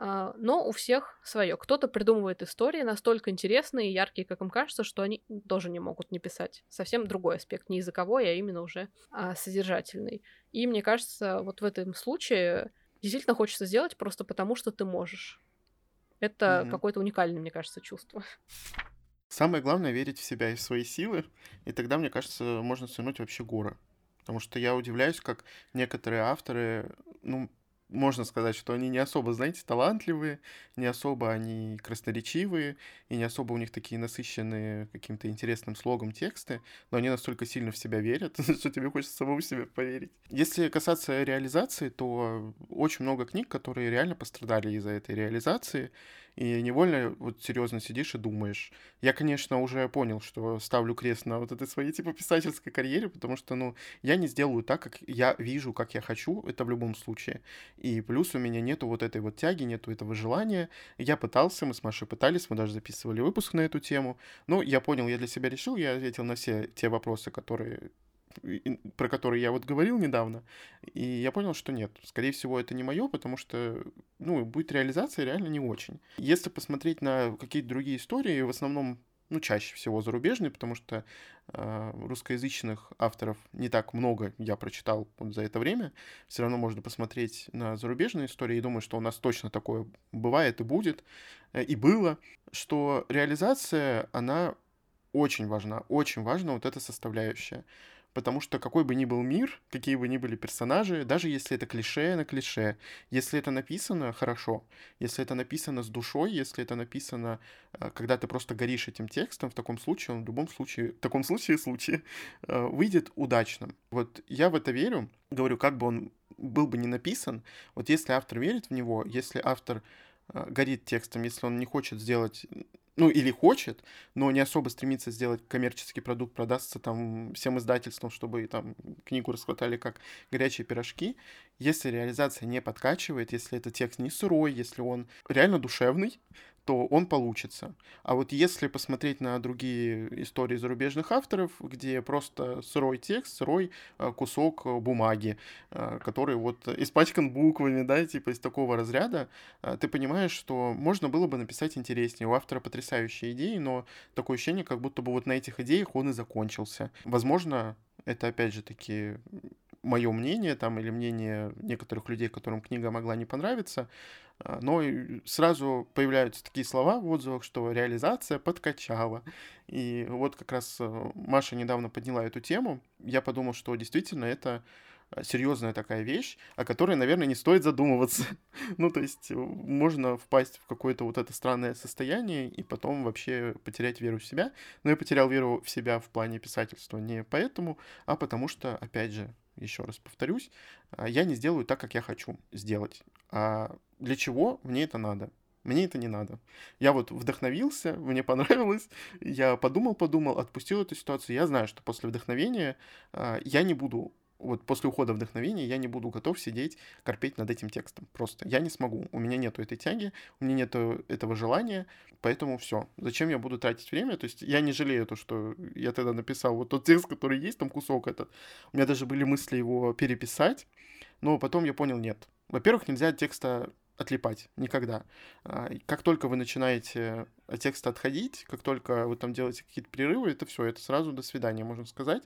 [0.00, 1.56] А, но у всех свое.
[1.56, 6.12] Кто-то придумывает истории настолько интересные и яркие, как им кажется, что они тоже не могут
[6.12, 6.64] не писать.
[6.68, 10.22] Совсем другой аспект, не языковой, а именно уже а, содержательный.
[10.52, 12.70] И мне кажется, вот в этом случае
[13.02, 15.42] действительно хочется сделать просто потому, что ты можешь.
[16.20, 16.70] Это mm-hmm.
[16.70, 18.22] какое-то уникальное, мне кажется, чувство.
[19.28, 21.24] Самое главное верить в себя и в свои силы,
[21.64, 23.76] и тогда, мне кажется, можно свернуть вообще горы.
[24.20, 27.50] Потому что я удивляюсь, как некоторые авторы, ну,
[27.88, 30.40] можно сказать, что они не особо, знаете, талантливые,
[30.76, 32.76] не особо они красноречивые,
[33.08, 37.70] и не особо у них такие насыщенные каким-то интересным слогом тексты, но они настолько сильно
[37.70, 40.12] в себя верят, что тебе хочется самому себе поверить.
[40.28, 45.90] Если касаться реализации, то очень много книг, которые реально пострадали из-за этой реализации,
[46.38, 48.70] и невольно вот серьезно сидишь и думаешь.
[49.02, 53.36] Я, конечно, уже понял, что ставлю крест на вот этой своей типа писательской карьере, потому
[53.36, 56.94] что, ну, я не сделаю так, как я вижу, как я хочу, это в любом
[56.94, 57.40] случае.
[57.76, 60.68] И плюс у меня нету вот этой вот тяги, нету этого желания.
[60.96, 64.80] Я пытался, мы с Машей пытались, мы даже записывали выпуск на эту тему, но я
[64.80, 67.90] понял, я для себя решил, я ответил на все те вопросы, которые
[68.96, 70.42] про который я вот говорил недавно,
[70.94, 73.82] и я понял, что нет, скорее всего, это не мое, потому что,
[74.18, 76.00] ну, будет реализация реально не очень.
[76.18, 78.98] Если посмотреть на какие-то другие истории, в основном
[79.30, 81.04] ну, чаще всего зарубежные, потому что
[81.48, 85.92] э, русскоязычных авторов не так много я прочитал вот за это время.
[86.28, 90.60] Все равно можно посмотреть на зарубежные истории и думаю, что у нас точно такое бывает
[90.60, 91.04] и будет,
[91.52, 92.18] э, и было,
[92.52, 94.54] что реализация, она
[95.12, 97.64] очень важна, очень важна вот эта составляющая
[98.18, 101.66] потому что какой бы ни был мир, какие бы ни были персонажи, даже если это
[101.66, 102.76] клише на клише,
[103.12, 104.64] если это написано хорошо,
[104.98, 107.38] если это написано с душой, если это написано,
[107.74, 110.98] э, когда ты просто горишь этим текстом, в таком случае он в любом случае, в
[110.98, 112.02] таком случае случае
[112.48, 113.76] э, выйдет удачным.
[113.92, 117.44] Вот я в это верю, говорю, как бы он был бы не написан,
[117.76, 119.80] вот если автор верит в него, если автор
[120.34, 122.46] э, горит текстом, если он не хочет сделать
[122.98, 123.84] ну, или хочет,
[124.16, 129.76] но не особо стремится сделать коммерческий продукт, продастся там всем издательствам, чтобы там книгу расхватали
[129.76, 130.00] как
[130.32, 131.16] горячие пирожки.
[131.60, 136.18] Если реализация не подкачивает, если этот текст не сырой, если он реально душевный,
[136.68, 137.74] то он получится.
[138.02, 144.12] А вот если посмотреть на другие истории зарубежных авторов, где просто сырой текст, сырой э,
[144.14, 145.38] кусок э, бумаги,
[145.70, 149.30] э, который вот испачкан буквами, да, типа из такого разряда,
[149.80, 152.28] ты понимаешь, что можно было бы написать интереснее.
[152.28, 156.10] У автора потрясающие идеи, но такое ощущение, как будто бы вот на этих идеях он
[156.10, 156.90] и закончился.
[157.06, 159.14] Возможно, это опять же таки
[159.88, 163.88] мое мнение там или мнение некоторых людей, которым книга могла не понравиться,
[164.38, 164.82] а, но
[165.24, 169.22] сразу появляются такие слова в отзывах, что реализация подкачала.
[169.66, 172.80] И вот как раз э, Маша недавно подняла эту тему.
[173.00, 174.62] Я подумал, что действительно это
[175.10, 178.24] э, серьезная такая вещь, о которой, наверное, не стоит задумываться.
[178.76, 183.54] ну, то есть э, можно впасть в какое-то вот это странное состояние и потом вообще
[183.64, 184.52] потерять веру в себя.
[184.84, 189.12] Но я потерял веру в себя в плане писательства не поэтому, а потому что, опять
[189.12, 190.50] же, еще раз повторюсь,
[190.90, 193.02] а, я не сделаю так, как я хочу сделать.
[193.30, 195.30] А для чего мне это надо?
[195.64, 196.38] Мне это не надо.
[196.80, 198.88] Я вот вдохновился, мне понравилось,
[199.20, 201.36] я подумал-подумал, отпустил эту ситуацию.
[201.36, 202.76] Я знаю, что после вдохновения
[203.12, 207.50] э, я не буду вот после ухода вдохновения я не буду готов сидеть, корпеть над
[207.50, 208.06] этим текстом.
[208.12, 209.08] Просто я не смогу.
[209.12, 211.86] У меня нету этой тяги, у меня нету этого желания,
[212.20, 212.88] поэтому все.
[212.96, 214.16] Зачем я буду тратить время?
[214.16, 217.58] То есть я не жалею то, что я тогда написал вот тот текст, который есть,
[217.58, 218.30] там кусок этот.
[218.72, 220.66] У меня даже были мысли его переписать,
[221.20, 222.28] но потом я понял, нет.
[222.48, 224.48] Во-первых, нельзя текста отлипать.
[224.56, 225.04] Никогда.
[225.44, 230.30] А, как только вы начинаете от текста отходить, как только вы там делаете какие-то перерывы,
[230.30, 232.22] это все, это сразу до свидания, можно сказать.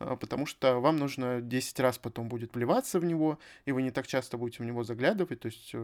[0.00, 3.90] А, потому что вам нужно 10 раз потом будет вливаться в него, и вы не
[3.90, 5.40] так часто будете в него заглядывать.
[5.40, 5.78] То есть э,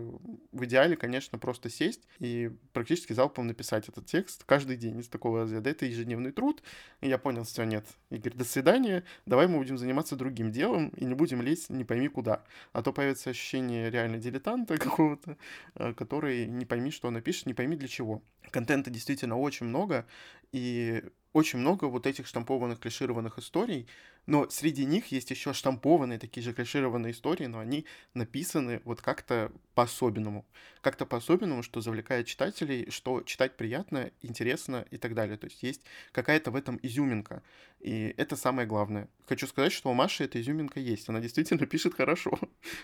[0.52, 5.40] в идеале, конечно, просто сесть и практически залпом написать этот текст каждый день из такого
[5.40, 5.68] разряда.
[5.68, 6.62] Это ежедневный труд.
[7.02, 11.04] И я понял, все, нет, Игорь, до свидания, давай мы будем заниматься другим делом и
[11.04, 12.42] не будем лезть не пойми куда.
[12.72, 15.36] А то появится ощущение реально дилетанта какого-то,
[15.74, 18.22] э, который не пойми, что он напишет, не пойми для чего.
[18.50, 20.06] Контента действительно очень много,
[20.52, 21.02] и
[21.36, 23.86] очень много вот этих штампованных, клишированных историй,
[24.24, 29.52] но среди них есть еще штампованные такие же клишированные истории, но они написаны вот как-то
[29.76, 30.46] по-особенному.
[30.80, 35.36] Как-то по-особенному, что завлекает читателей, что читать приятно, интересно и так далее.
[35.36, 37.42] То есть есть какая-то в этом изюминка.
[37.80, 39.08] И это самое главное.
[39.26, 41.10] Хочу сказать, что у Маши эта изюминка есть.
[41.10, 42.38] Она действительно пишет хорошо.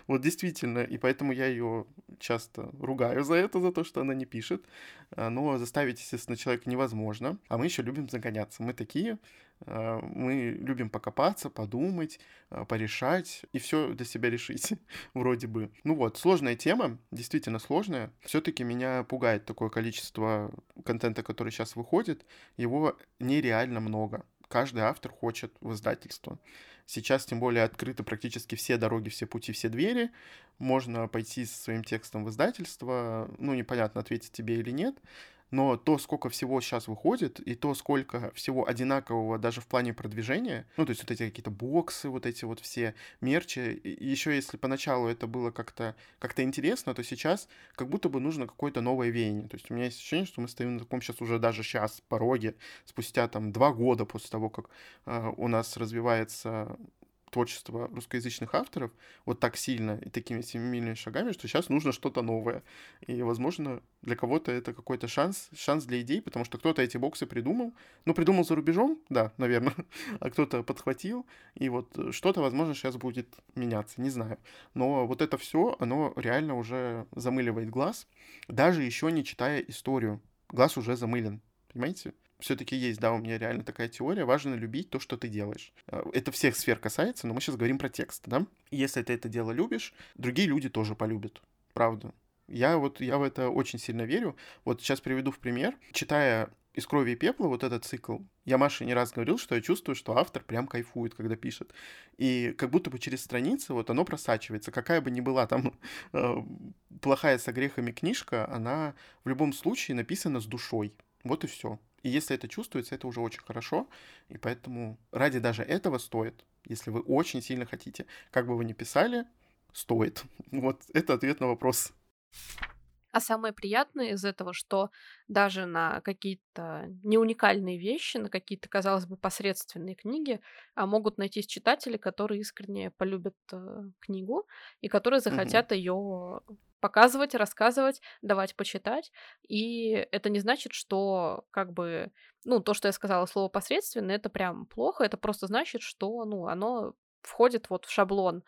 [0.07, 0.81] вот действительно.
[0.81, 1.87] И поэтому я ее
[2.19, 4.63] часто ругаю за это, за то, что она не пишет.
[5.13, 7.39] А, но заставить, естественно, человека невозможно.
[7.49, 8.63] А мы еще любим загоняться.
[8.63, 9.19] Мы такие,
[9.67, 12.19] а, мы любим покопаться, подумать,
[12.51, 14.73] а, порешать и все для себя решить,
[15.15, 15.71] вроде бы.
[15.85, 18.13] Ну вот, сложная тема, действительно сложная.
[18.23, 20.53] Все-таки меня пугает такое количество
[20.85, 22.25] контента, который сейчас выходит.
[22.57, 24.25] Его нереально много.
[24.49, 26.39] Каждый автор хочет в издательство.
[26.87, 30.11] Сейчас, тем более, открыты практически все дороги, все пути, все двери.
[30.59, 33.31] Можно пойти со своим текстом в издательство.
[33.39, 34.97] Ну, непонятно, ответить тебе или нет
[35.53, 40.67] но то, сколько всего сейчас выходит, и то, сколько всего одинакового даже в плане продвижения,
[40.77, 44.57] ну, то есть вот эти какие-то боксы, вот эти вот все мерчи, и еще если
[44.57, 49.47] поначалу это было как-то как интересно, то сейчас как будто бы нужно какое-то новое веяние.
[49.49, 52.01] То есть у меня есть ощущение, что мы стоим на таком сейчас уже даже сейчас
[52.09, 52.55] пороге,
[52.87, 54.71] спустя там два года после того, как
[55.07, 56.77] э, у нас развивается
[57.33, 58.93] творчество русскоязычных авторов
[59.25, 62.63] вот так сильно и такими семимильными шагами, что сейчас нужно что-то новое.
[63.07, 67.27] И, возможно, для кого-то это какой-то шанс, шанс для идей, потому что кто-то эти боксы
[67.27, 67.75] придумал.
[68.05, 69.75] Ну, придумал за рубежом, да, наверное,
[70.21, 74.39] а кто-то подхватил, и вот что-то, возможно, сейчас будет меняться, не знаю.
[74.75, 78.07] Но вот это все, оно реально уже замыливает глаз,
[78.47, 80.21] даже еще не читая историю.
[80.51, 81.41] Глаз уже замылен,
[81.73, 82.13] понимаете?
[82.43, 85.73] Все-таки есть, да, у меня реально такая теория, важно любить то, что ты делаешь.
[85.87, 88.47] Э, это всех сфер касается, но мы сейчас говорим про текст, да?
[88.71, 91.41] Если ты это дело любишь, другие люди тоже полюбят,
[91.73, 92.13] правда.
[92.49, 94.37] Я вот, я в это очень сильно верю.
[94.65, 95.75] Вот сейчас приведу в пример.
[95.93, 99.61] Читая «Из крови и пепла», вот этот цикл, я Маше не раз говорил, что я
[99.61, 101.73] чувствую, что автор прям кайфует, когда пишет.
[102.19, 104.73] И как будто бы через страницы вот оно просачивается.
[104.73, 105.75] Какая бы ни была там
[106.13, 106.35] э,
[107.01, 110.93] плохая со грехами книжка, она в любом случае написана с душой.
[111.25, 111.79] Вот и все.
[112.03, 113.89] И если это чувствуется, это уже очень хорошо.
[114.29, 118.07] И поэтому ради даже этого стоит, если вы очень сильно хотите.
[118.31, 119.25] Как бы вы ни писали,
[119.73, 120.25] стоит.
[120.51, 121.93] Вот это ответ на вопрос.
[123.13, 124.91] А самое приятное из этого, что
[125.29, 130.41] даже на какие-то не уникальные вещи, на какие-то, казалось бы, посредственные книги,
[130.75, 134.47] а могут найтись читатели, которые искренне полюбят э, книгу
[134.81, 135.77] и которые захотят mm-hmm.
[135.77, 136.41] ее
[136.83, 139.13] показывать, рассказывать, давать почитать.
[139.49, 142.13] И это не значит, что как бы,
[142.45, 146.49] ну, то, что я сказала, слово посредственно, это прям плохо, это просто значит, что, ну,
[146.49, 148.43] оно входит вот в шаблон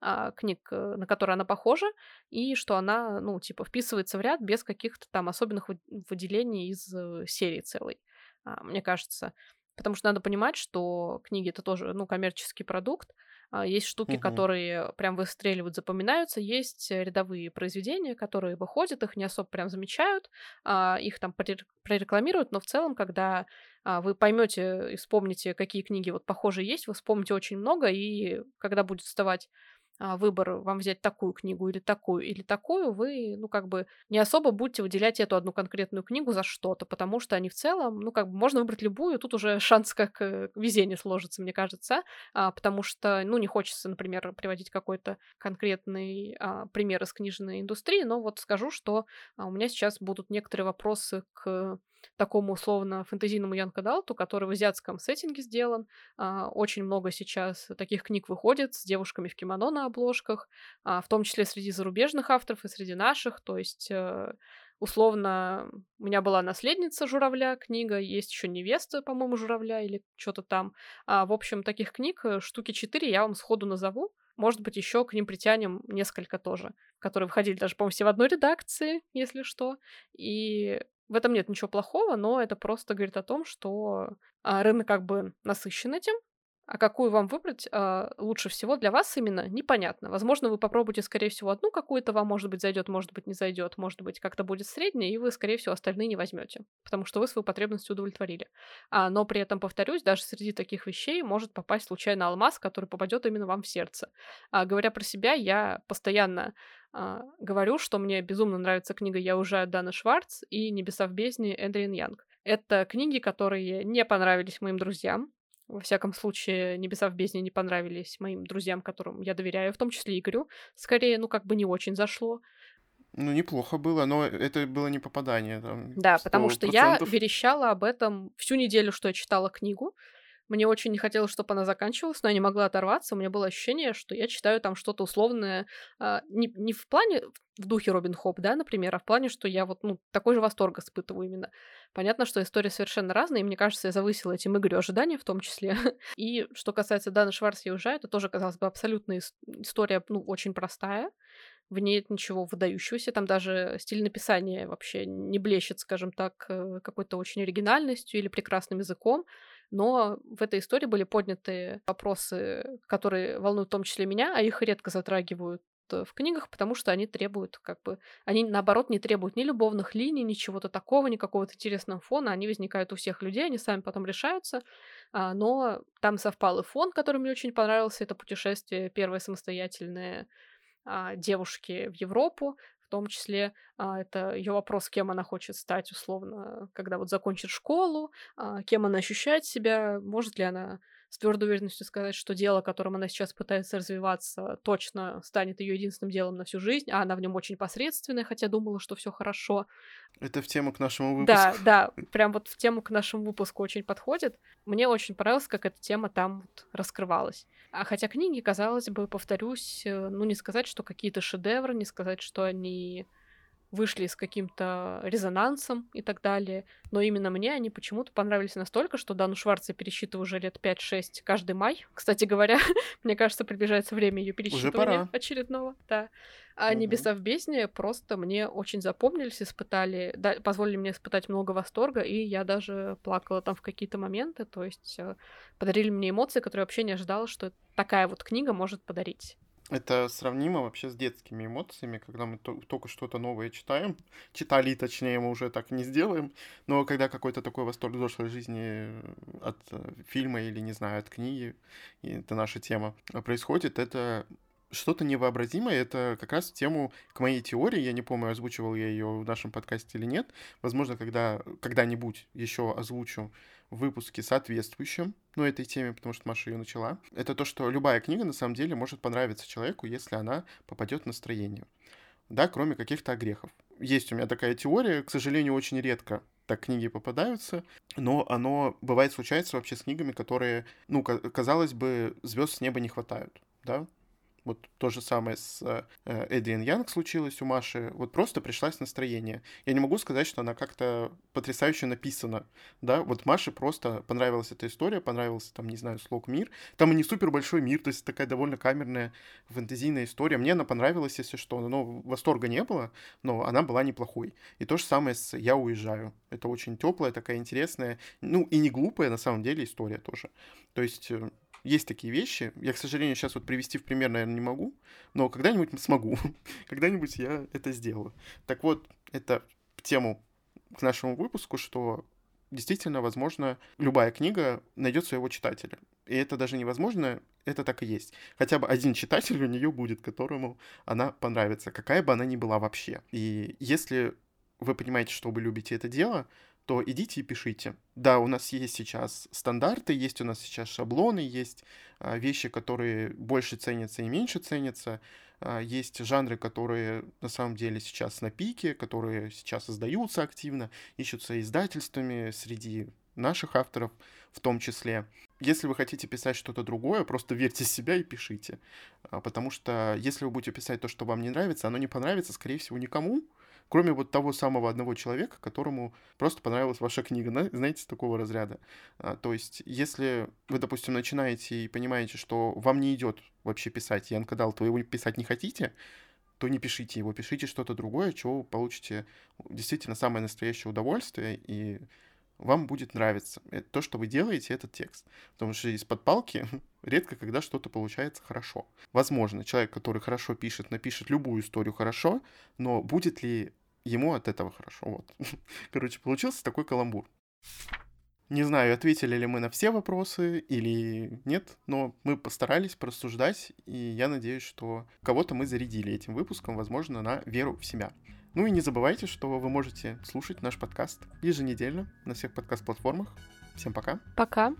[0.00, 1.86] а, книг, э, на которые она похожа,
[2.30, 5.68] и что она, ну, типа, вписывается в ряд без каких-то там особенных
[6.08, 8.00] выделений из э, серии целой,
[8.44, 9.34] а, мне кажется.
[9.76, 13.10] Потому что надо понимать, что книги это тоже, ну, коммерческий продукт,
[13.64, 14.20] есть штуки, угу.
[14.20, 16.40] которые прям выстреливают, запоминаются.
[16.40, 20.30] Есть рядовые произведения, которые выходят, их не особо прям замечают,
[20.64, 21.34] а, их там
[21.82, 23.46] прорекламируют, но в целом, когда
[23.82, 28.42] а, вы поймете и вспомните, какие книги вот похожие есть, вы вспомните очень много, и
[28.58, 33.48] когда будет вставать а, выбор вам взять такую книгу или такую или такую, вы, ну,
[33.48, 37.48] как бы не особо будете выделять эту одну конкретную книгу за что-то, потому что они
[37.48, 41.42] в целом, ну, как бы можно выбрать любую, тут уже шанс как э, везение сложится,
[41.42, 42.02] мне кажется,
[42.34, 48.02] а, потому что, ну, не хочется, например, приводить какой-то конкретный а, пример из книжной индустрии,
[48.02, 51.78] но вот скажу, что а, у меня сейчас будут некоторые вопросы к
[52.16, 55.86] такому условно фэнтезийному янкадалту, который в азиатском сеттинге сделан.
[56.16, 60.48] А, очень много сейчас таких книг выходит с девушками в кимоно на обложках,
[60.84, 63.40] а, в том числе среди зарубежных авторов и среди наших.
[63.40, 64.32] То есть э,
[64.80, 70.72] условно, у меня была наследница журавля книга, есть еще невеста, по-моему, журавля или что-то там.
[71.06, 74.12] А, в общем, таких книг э, штуки четыре я вам сходу назову.
[74.36, 78.28] Может быть, еще к ним притянем несколько тоже, которые выходили даже, по-моему, все в одной
[78.28, 79.76] редакции, если что.
[80.16, 80.80] И
[81.10, 84.10] в этом нет ничего плохого, но это просто говорит о том, что
[84.42, 86.14] а, рынок как бы насыщен этим,
[86.70, 90.08] а какую вам выбрать э, лучше всего для вас именно, непонятно.
[90.08, 93.76] Возможно, вы попробуете, скорее всего, одну какую-то, вам, может быть, зайдет, может быть, не зайдет,
[93.76, 97.26] может быть, как-то будет средняя, и вы, скорее всего, остальные не возьмете, потому что вы
[97.26, 98.46] свою потребность удовлетворили.
[98.88, 103.26] А, но при этом, повторюсь, даже среди таких вещей может попасть случайно алмаз, который попадет
[103.26, 104.08] именно вам в сердце.
[104.52, 106.54] А, говоря про себя, я постоянно
[106.92, 111.52] а, говорю, что мне безумно нравится книга «Я уже Дана Шварц» и «Небеса в бездне»
[111.52, 112.24] Эдриан Янг.
[112.44, 115.32] Это книги, которые не понравились моим друзьям,
[115.70, 119.90] во всяком случае, «Небеса в бездне» не понравились моим друзьям, которым я доверяю, в том
[119.90, 120.48] числе Игорю.
[120.74, 122.40] Скорее, ну, как бы не очень зашло.
[123.12, 125.60] Ну, неплохо было, но это было не попадание.
[125.60, 129.94] Там, да, потому что я верещала об этом всю неделю, что я читала книгу.
[130.50, 133.14] Мне очень не хотелось, чтобы она заканчивалась, но я не могла оторваться.
[133.14, 135.66] У меня было ощущение, что я читаю там что-то условное,
[136.00, 137.22] а, не, не в плане
[137.56, 140.40] в духе Робин Хоп, да, например, а в плане, что я вот, ну, такой же
[140.40, 141.50] восторг испытываю именно.
[141.92, 145.40] Понятно, что история совершенно разная, и мне кажется, я завысила этим игрю ожидания в том
[145.40, 145.76] числе.
[146.16, 150.52] и что касается Даны Шварц, я уже, это тоже, казалось бы, абсолютно история, ну, очень
[150.52, 151.10] простая.
[151.68, 156.80] В ней нет ничего выдающегося, там даже стиль написания вообще не блещет, скажем так, э,
[156.82, 159.24] какой-то очень оригинальностью или прекрасным языком
[159.70, 164.62] но в этой истории были подняты вопросы, которые волнуют в том числе меня, а их
[164.62, 169.36] редко затрагивают э, в книгах, потому что они требуют, как бы, они наоборот не требуют
[169.36, 173.46] ни любовных линий, ни чего-то такого, ни какого-то интересного фона, они возникают у всех людей,
[173.46, 174.62] они сами потом решаются,
[175.12, 180.26] а, но там совпал и фон, который мне очень понравился, это путешествие первое самостоятельное
[180.84, 182.56] а, девушки в Европу,
[182.90, 188.12] том числе а, это ее вопрос, кем она хочет стать, условно, когда вот закончит школу,
[188.36, 192.94] а, кем она ощущает себя, может ли она с твердой уверенностью сказать, что дело, которым
[192.94, 197.20] она сейчас пытается развиваться, точно станет ее единственным делом на всю жизнь, а она в
[197.20, 199.66] нем очень посредственная, хотя думала, что все хорошо.
[200.20, 201.58] Это в тему к нашему выпуску.
[201.64, 204.38] Да, да, прям вот в тему к нашему выпуску очень подходит.
[204.66, 207.44] Мне очень понравилось, как эта тема там вот раскрывалась.
[207.72, 212.20] А хотя книги, казалось бы, повторюсь, э, ну не сказать, что какие-то шедевры, не сказать,
[212.22, 213.06] что они
[213.70, 216.64] вышли с каким-то резонансом и так далее.
[216.90, 221.22] Но именно мне они почему-то понравились настолько, что Дану Шварц я пересчитываю уже лет 5-6
[221.24, 221.86] каждый май.
[221.94, 222.58] Кстати говоря,
[223.04, 225.74] мне кажется, приближается время ее пересчитывания очередного.
[225.88, 226.08] Да.
[226.56, 226.78] А угу.
[226.78, 232.22] «Небеса в бездне» просто мне очень запомнились, испытали, да, позволили мне испытать много восторга, и
[232.22, 235.14] я даже плакала там в какие-то моменты, то есть э,
[235.58, 239.38] подарили мне эмоции, которые вообще не ожидала, что такая вот книга может подарить.
[239.70, 243.96] Это сравнимо вообще с детскими эмоциями, когда мы только что-то новое читаем.
[244.32, 246.32] Читали, точнее, мы уже так не сделаем.
[246.66, 248.90] Но когда какой-то такой восторг взрослой жизни
[249.40, 251.54] от э, фильма или, не знаю, от книги,
[252.02, 252.94] и это наша тема,
[253.24, 254.26] происходит, это
[254.72, 255.80] что-то невообразимое.
[255.80, 257.80] Это как раз в тему к моей теории.
[257.80, 260.28] Я не помню, озвучивал я ее в нашем подкасте или нет.
[260.62, 263.30] Возможно, когда, когда-нибудь еще озвучу
[263.76, 266.98] выпуске соответствующем, ну, этой теме, потому что Маша ее начала.
[267.14, 271.06] Это то, что любая книга на самом деле может понравиться человеку, если она попадет в
[271.06, 271.64] настроение.
[272.28, 273.50] Да, кроме каких-то огрехов.
[273.78, 277.62] Есть у меня такая теория, к сожалению, очень редко так книги попадаются,
[277.96, 282.88] но оно бывает случается вообще с книгами, которые, ну, казалось бы, звезд с неба не
[282.88, 283.86] хватают, да,
[284.44, 285.84] вот то же самое с э,
[286.30, 287.90] Эдриан Янг случилось у Маши.
[287.94, 289.42] Вот просто пришлось настроение.
[289.66, 292.46] Я не могу сказать, что она как-то потрясающе написана.
[292.80, 296.50] Да, вот Маше просто понравилась эта история, понравился там, не знаю, слог мир.
[296.76, 299.12] Там и не супер большой мир, то есть такая довольно камерная
[299.48, 300.38] фэнтезийная история.
[300.38, 301.60] Мне она понравилась, если что.
[301.60, 302.90] Но восторга не было,
[303.22, 304.34] но она была неплохой.
[304.58, 306.14] И то же самое с «Я уезжаю».
[306.30, 310.30] Это очень теплая, такая интересная, ну и не глупая на самом деле история тоже.
[310.74, 311.30] То есть э,
[311.64, 312.52] есть такие вещи.
[312.56, 314.74] Я, к сожалению, сейчас вот привести в пример, наверное, не могу,
[315.14, 316.18] но когда-нибудь смогу.
[316.68, 318.14] когда-нибудь я это сделаю.
[318.46, 319.44] Так вот, это
[319.82, 320.24] тему
[320.76, 322.04] к нашему выпуску, что
[322.50, 325.78] действительно, возможно, любая книга найдет своего читателя.
[326.06, 328.12] И это даже невозможно, это так и есть.
[328.36, 332.58] Хотя бы один читатель у нее будет, которому она понравится, какая бы она ни была
[332.58, 333.02] вообще.
[333.12, 334.14] И если
[334.58, 336.26] вы понимаете, что вы любите это дело,
[336.70, 337.74] то идите и пишите.
[337.96, 341.64] Да, у нас есть сейчас стандарты, есть у нас сейчас шаблоны, есть
[341.98, 345.00] а, вещи, которые больше ценятся и меньше ценятся,
[345.40, 351.40] а, есть жанры, которые на самом деле сейчас на пике, которые сейчас создаются активно, ищутся
[351.40, 353.90] издательствами среди наших авторов
[354.30, 355.06] в том числе.
[355.40, 358.60] Если вы хотите писать что-то другое, просто верьте в себя и пишите.
[359.10, 362.32] А, потому что если вы будете писать то, что вам не нравится, оно не понравится,
[362.32, 363.24] скорее всего, никому,
[363.70, 368.58] Кроме вот того самого одного человека, которому просто понравилась ваша книга, знаете, такого разряда.
[368.98, 374.10] А, то есть, если вы, допустим, начинаете и понимаете, что вам не идет вообще писать
[374.10, 375.72] Ян Кадал, то вы его писать не хотите,
[376.38, 379.06] то не пишите его, пишите что-то другое, чего вы получите
[379.48, 381.80] действительно самое настоящее удовольствие, и
[382.38, 383.40] вам будет нравиться.
[383.70, 385.06] То, что вы делаете, этот текст.
[385.34, 386.44] Потому что из-под палки
[386.82, 388.66] редко когда что-то получается хорошо.
[388.92, 392.20] Возможно, человек, который хорошо пишет, напишет любую историю хорошо,
[392.58, 393.52] но будет ли
[393.84, 394.86] ему от этого хорошо.
[394.86, 395.14] Вот.
[395.70, 397.08] Короче, получился такой каламбур.
[398.28, 403.76] Не знаю, ответили ли мы на все вопросы или нет, но мы постарались порассуждать, и
[403.76, 407.92] я надеюсь, что кого-то мы зарядили этим выпуском, возможно, на веру в себя.
[408.34, 413.12] Ну и не забывайте, что вы можете слушать наш подкаст еженедельно на всех подкаст-платформах.
[413.56, 413.98] Всем пока.
[414.16, 414.54] Пока.